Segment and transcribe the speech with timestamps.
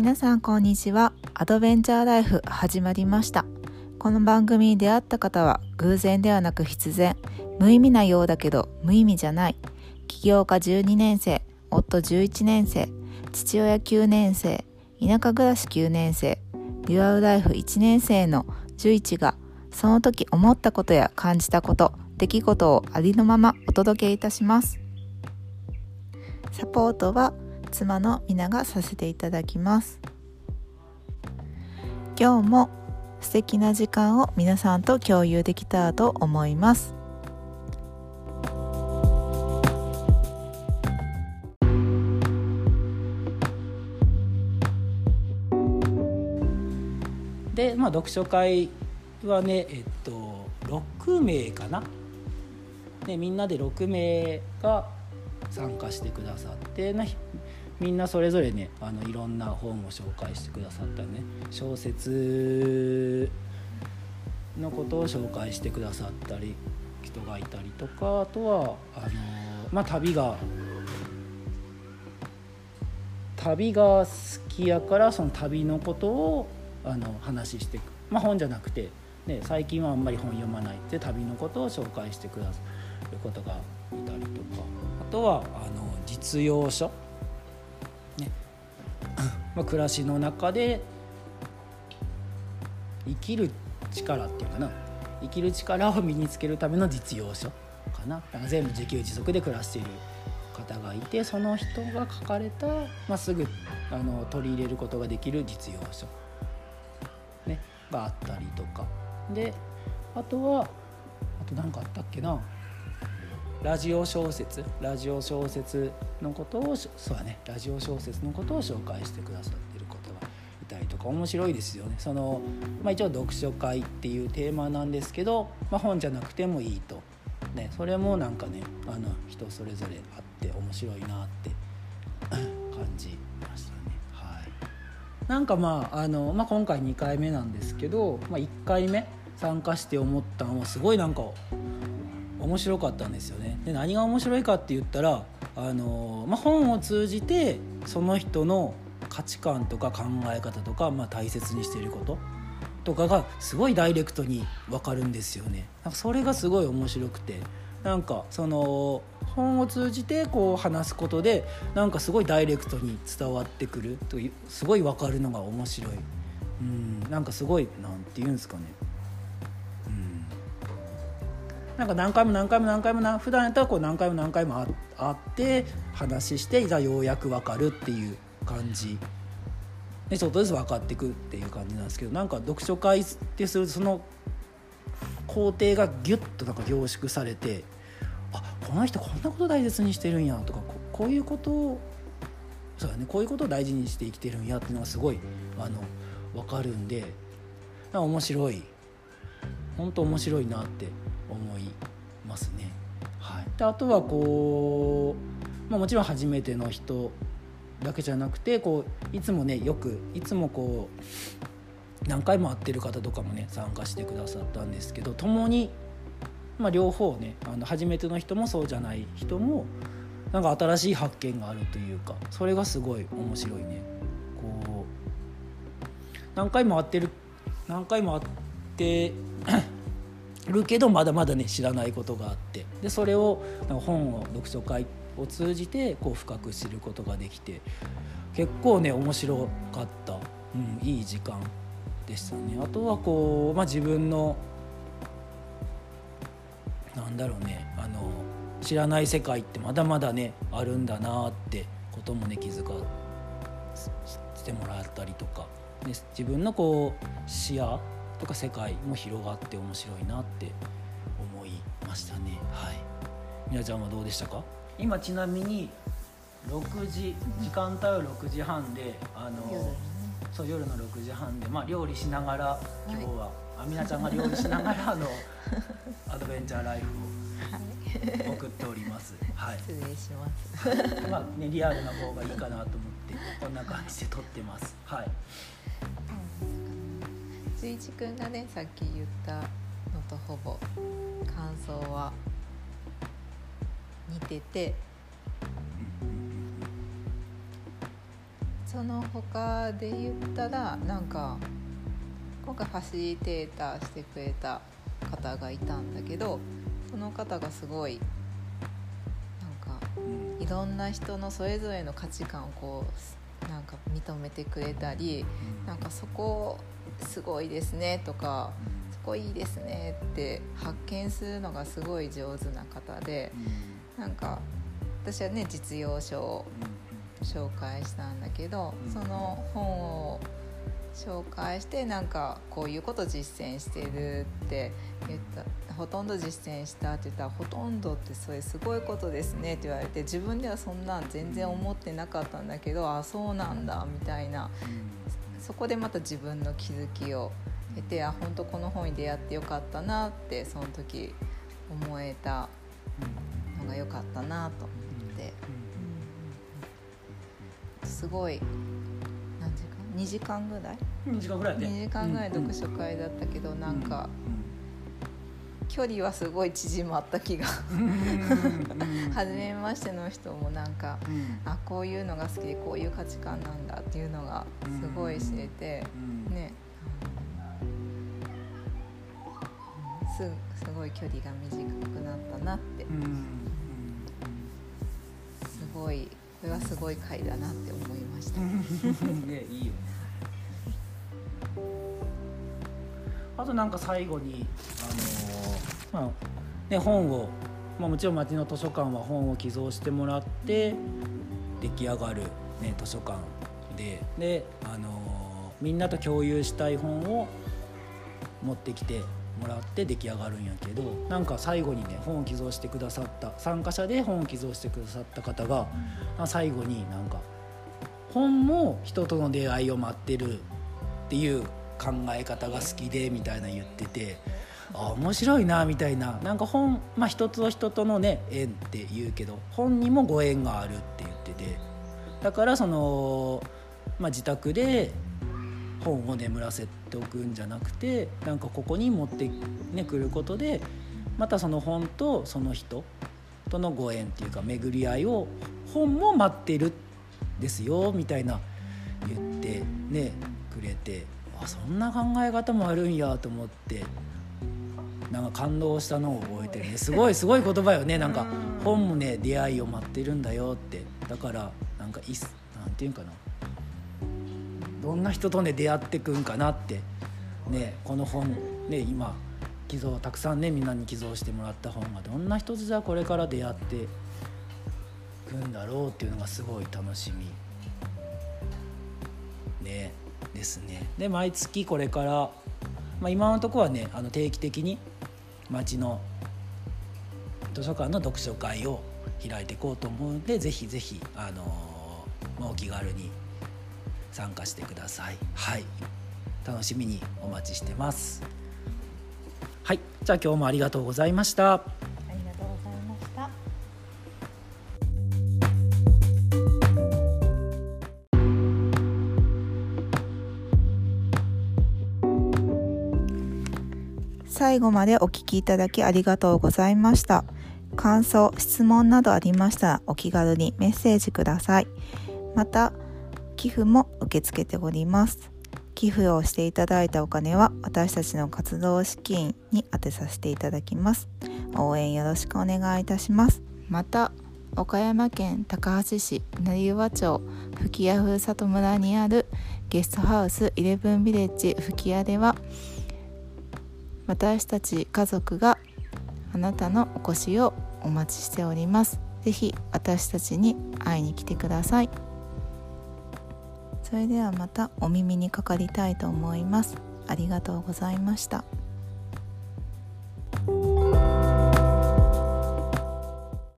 [0.00, 1.12] 皆さんこんにちは。
[1.34, 3.44] アドベンチャーライフ始まりました。
[3.98, 7.18] この番組に出会った方は偶然ではなく必然。
[7.58, 9.56] 無意味なようだけど無意味じゃない。
[10.08, 12.88] 起業家12年生夫11年生
[13.32, 14.64] 父親9年生
[15.06, 16.38] 田舎暮らし9年生
[16.86, 18.46] デュアルライフ1年生の
[18.78, 19.34] 11が
[19.70, 24.80] その時思ったことや感じたこと出来事をありのままお届けいたします。
[26.52, 27.34] サポートは
[27.70, 30.00] 妻の皆がさせていただきます。
[32.18, 32.70] 今日も
[33.20, 36.94] 素敵な時間を皆さんと共有できたらと思います。
[47.54, 48.70] でまあ読書会
[49.24, 51.82] はねえっと6名かな、
[53.06, 54.86] ね、みんなで6名が
[55.50, 56.92] 参加してくださって
[57.80, 61.22] みんなそれぞれねあのいろんな本を紹介してくださったね。
[61.50, 63.30] 小説
[64.60, 66.54] のことを紹介してくださったり
[67.02, 69.08] 人がいたりとかあとはあの、
[69.72, 70.36] まあ、旅が
[73.36, 74.06] 旅が好
[74.50, 76.48] きやからその旅のことを
[76.84, 78.90] あの話していく、まあ、本じゃなくて、
[79.26, 82.60] ね、最近はあんまり本読まないって旅のことを紹介してくださ
[83.10, 83.56] ることが
[83.92, 84.62] いたりとか。
[85.00, 86.90] あとはあの実用書、
[89.54, 90.80] まあ、暮らしの中で
[93.06, 93.50] 生きる
[93.92, 94.70] 力っていうかな。
[95.22, 97.54] 生きる力を身につけるための実用書か
[98.06, 98.20] な。
[98.20, 99.88] か全部自給自足で暮らしている
[100.54, 102.66] 方がいてその人が書かれた、
[103.08, 103.46] まあ、すぐ
[103.90, 106.06] あの取り入れることができる実用書。
[107.46, 107.60] ね。
[107.90, 108.86] があったりとか。
[109.34, 109.52] で
[110.14, 112.40] あとはあと何かあったっけな。
[113.62, 117.38] ラジオ小説ラジオ小説のことをそうだね。
[117.46, 120.26] ラジオ小説のことを紹介してくださってる方が
[120.62, 121.94] いたりとか面白いですよね。
[121.98, 122.40] その、
[122.82, 127.02] まあ、一応読書会っていうテーマなんですけど、まあ、本じゃなくてもいいと、
[127.54, 131.50] ね、それもなんかねあの人それぞれあって面白いなって
[132.30, 132.40] 感
[132.96, 133.78] じましたね。
[134.14, 135.28] はい。
[135.28, 139.06] なんかまああの、まあ、今回2回目なんですけど、まあ、1回目
[139.36, 141.24] 参加して思ったのはすごいなんか
[142.40, 143.58] 面白かったんですよね。
[143.64, 145.24] で何が面白いかって言ったら
[145.56, 148.74] あの、まあ、本を通じてその人の
[149.08, 152.18] 価値観とか考え方とか、まあ、大切にしていること
[152.84, 155.68] とかがすごいダイレクトに分かるんですよね。
[155.84, 157.40] なんかそれがすごい面白くて
[157.82, 159.02] なんかその
[159.34, 161.44] 本を通じてこう話すことで
[161.74, 165.92] なんかすごいダイレクトに伝わってくるというすごい分かるのが面白い
[166.60, 168.64] うんなんかすごいなんて言うんですかね
[171.80, 174.66] なんか何回も何回も何回もな普段やったらこう何回も何回も
[174.98, 175.64] 会って
[175.94, 178.98] 話していざようやく分かるっていう感じ。
[180.10, 183.04] でちょっとずつ分かっていくっていう感じなんですけどなんか読書会っ
[183.34, 184.02] てするとその
[185.26, 187.64] 工程がギュッとなんか凝縮されて
[188.34, 190.60] あこの人こんなこと大切にしてるんやとか
[190.92, 191.80] こういうことを
[192.76, 195.20] そうだねこういうことを大事にして生きてるんやっていうのがすごい
[195.58, 195.82] あの
[196.34, 197.06] 分かるんで
[197.94, 198.62] 面白い
[199.78, 200.88] 本当面白いなって
[201.30, 201.70] 思い
[202.26, 202.70] ますね。
[203.18, 205.14] はい、であとはこ
[205.68, 207.10] う、まあ、もちろん初めての人
[207.82, 210.88] だけじゃなくてこういつもねよくいつもこ
[212.04, 215.70] う何回も会ってる方とかもね参加してくださったんですけど共に、
[216.58, 219.64] まあ、両方ねあの初めての人もそうじゃない人も
[220.32, 223.82] なんか新しい発見があるというかそれがすごい面白いね。
[224.40, 225.00] こう
[226.36, 227.10] 何回も会ってる
[227.66, 228.22] 何回も会っ
[228.76, 229.12] て
[230.50, 232.66] るけどまだまだね知らないことがあって。
[232.82, 237.60] でそれを本を読書会を通じてこう深く知ることができて。
[238.34, 240.18] 結構ね面白かった、う
[240.58, 241.40] ん、いい時間
[242.06, 242.58] でしたね。
[242.62, 244.36] あとはこう、まあ、自分の
[246.94, 248.10] なんだろうねあの
[248.60, 252.72] 知らない世界ってまだまだねあるんだなってこともね気づか
[254.34, 255.46] せてもらったりとか、
[255.86, 257.80] ね、自分のこう視野
[258.20, 260.52] とか世界も広がって面白いなって
[261.34, 261.50] 思い
[261.88, 262.76] ましたねはい
[263.50, 264.44] みなちゃんはどうでしたか？
[264.78, 265.70] 今ちなみに
[266.48, 269.74] 6時時間帯は6時半であの
[270.32, 275.06] そう夜の6時半で、まあ、料理しながら今日は、あみなちゃんが料理しながらの
[276.08, 279.14] アドベンチャーライフを送っております。
[279.34, 280.28] はい、失礼しま
[280.96, 281.10] す。
[281.10, 282.66] まあねリアルな方がいいかなと思っ
[283.08, 284.74] てこんな感じで撮ってます。
[284.84, 285.10] はい。
[287.60, 289.42] 十一くんがねさっき言ったの
[290.08, 290.56] とほぼ
[291.26, 292.10] 感想は
[294.08, 294.74] 似てて。
[298.70, 301.36] その他で言ったらなんか
[302.46, 304.60] 今回ファシリテーターしてくれた
[305.10, 306.38] 方がいたんだけど
[306.88, 307.98] その方がすごい
[309.40, 309.84] なんか
[310.38, 313.19] いろんな人のそれぞれの価値観をこう
[313.70, 315.24] か認めてくれたり
[315.66, 316.58] なんかそこ
[316.98, 318.50] すごいですねとか
[318.92, 323.32] そこいいですねって発見するのがすごい上手な方で
[323.98, 324.38] なんか
[325.04, 326.44] 私はね実用書を
[327.22, 330.20] 紹介したんだけどその本を
[330.94, 334.72] 紹介してなんかこういうこと実践してるって
[335.08, 335.44] 言った。
[335.74, 344.50] ほとんど実践したって言ったらほとんどってそれすごいことですねって言われて自分ではそんなん全然思ってなかったんだけどあそうなんだみたいな。
[345.40, 347.32] そこでまた自分の気づきを
[347.74, 351.14] 得てあ本当この本に出会ってよかったなってその時
[351.70, 352.48] 思えた
[353.58, 354.74] のが良かったなと思
[355.14, 355.32] って、
[357.86, 358.40] すごい
[359.96, 361.66] 2時間ぐらい？2時間ぐらいで。
[361.66, 364.08] 2時間ぐらい読書会だったけど、なんか
[365.68, 367.46] 距離はすごい縮まった気が。
[369.14, 370.98] 初めましての人もなんか
[371.44, 374.46] あこういうのが好きでこういう価値観なんだっていうのが
[374.80, 375.84] すごい知れて、
[376.30, 376.52] ね。
[380.16, 380.30] す
[380.64, 381.56] すごい距離が短
[381.86, 382.86] くなったなって。
[385.48, 386.08] すごい
[386.40, 388.40] これはすごい回だなって思いました。
[389.26, 389.78] ねいいよね
[393.36, 394.46] あとなんか最後に
[394.82, 397.28] あのーまあね本を、
[397.78, 400.74] まあ、もちろん町の図書館は本を寄贈してもらって
[401.60, 402.22] 出来上がる、
[402.60, 403.18] ね、図書館
[403.76, 405.20] でで、あのー
[405.60, 407.28] みんなと共有したい本を
[408.42, 409.00] 持ってきて
[409.40, 415.68] もらって出来上がるんやけどなんか最後にね本を寄贈してくださった参加者で本を寄贈してくださった方が、
[416.16, 417.20] まあ最後になんか
[418.12, 420.36] 本も人との出会いを待ってるっ
[421.08, 421.42] ていう
[421.78, 424.18] 考え方が好きでみたいな言ってて
[424.74, 426.20] あ面白いなみたいな。
[426.22, 431.58] なんか本、まあ、人と人とのね縁って言うけど本にもご縁があるって言ってて。
[432.22, 433.42] だからその、
[433.98, 434.90] まあ、自宅で
[435.84, 439.30] 本を眠らせておくんじゃなくてなんかここに持って、
[439.72, 440.60] ね、くることで
[441.16, 442.84] またその本とその人
[443.48, 445.26] とのご縁っていうか巡り合いを
[445.72, 446.89] 本も待ってるって
[447.40, 448.38] ですよみたいな
[449.08, 450.12] 言ってね
[450.54, 451.06] くれて
[451.40, 453.84] あそんな考え方もあるんやと思って
[455.10, 456.78] なんか感動したのを覚えてるね。
[456.78, 457.98] すごいすごい言葉よね。
[457.98, 458.26] なんか
[458.64, 460.82] 本もね出会いを待ってるんだよって。
[461.08, 461.50] だから
[461.80, 462.16] なんかいっ
[462.60, 463.08] なんていうんかな。
[464.80, 466.80] どんな人とね出会ってくんかなって。
[467.48, 468.36] ねこの本
[468.68, 469.14] ね今
[469.68, 473.86] 寄贈たくさんねみんなに寄贈してもらった本がどんな人とじゃあこれから出会って
[475.30, 477.26] くんだろうっていうのがすごい楽しみ。
[479.64, 479.92] ね
[480.34, 480.86] ですね。
[480.98, 482.12] で毎月これから、
[483.00, 484.78] まあ、今のところはねあの定期的に
[485.48, 486.00] 町の
[487.54, 488.80] 図書館の読書会を
[489.26, 491.44] 開いていこうと思うのでぜひぜひあの
[492.38, 493.10] まあお気軽に
[494.12, 495.16] 参加してください。
[495.34, 495.64] はい。
[496.44, 498.22] 楽しみにお待ちしてます。
[499.62, 499.78] はい。
[500.02, 501.79] じゃあ今日もありがとうございました。
[514.40, 517.26] 最後までお聞きいただきありがとうございました。
[517.76, 521.66] 感想、質問などありましたらお気軽にメッセージください。
[522.34, 522.72] また、
[523.36, 525.30] 寄付も受け付けております。
[525.74, 531.10] 寄付をしていただいたお金は私たちの活動資金に充てさせていただきます。
[531.58, 533.42] 応援よろしくお願いいたします。
[533.68, 534.10] また、
[534.56, 537.20] 岡山県高梁市成岩町
[537.60, 539.26] 吹屋ふるさと村にある
[539.68, 542.36] ゲストハウスイレブンビレッジ吹屋では
[544.10, 545.56] 私たち家族が
[546.34, 548.98] あなたのお越しをお待ちしております。
[549.22, 551.90] 是非私たちに会いに来てください。
[553.84, 556.74] それではまたお耳にかかりたいと思います。
[557.06, 558.42] ありがとうございました。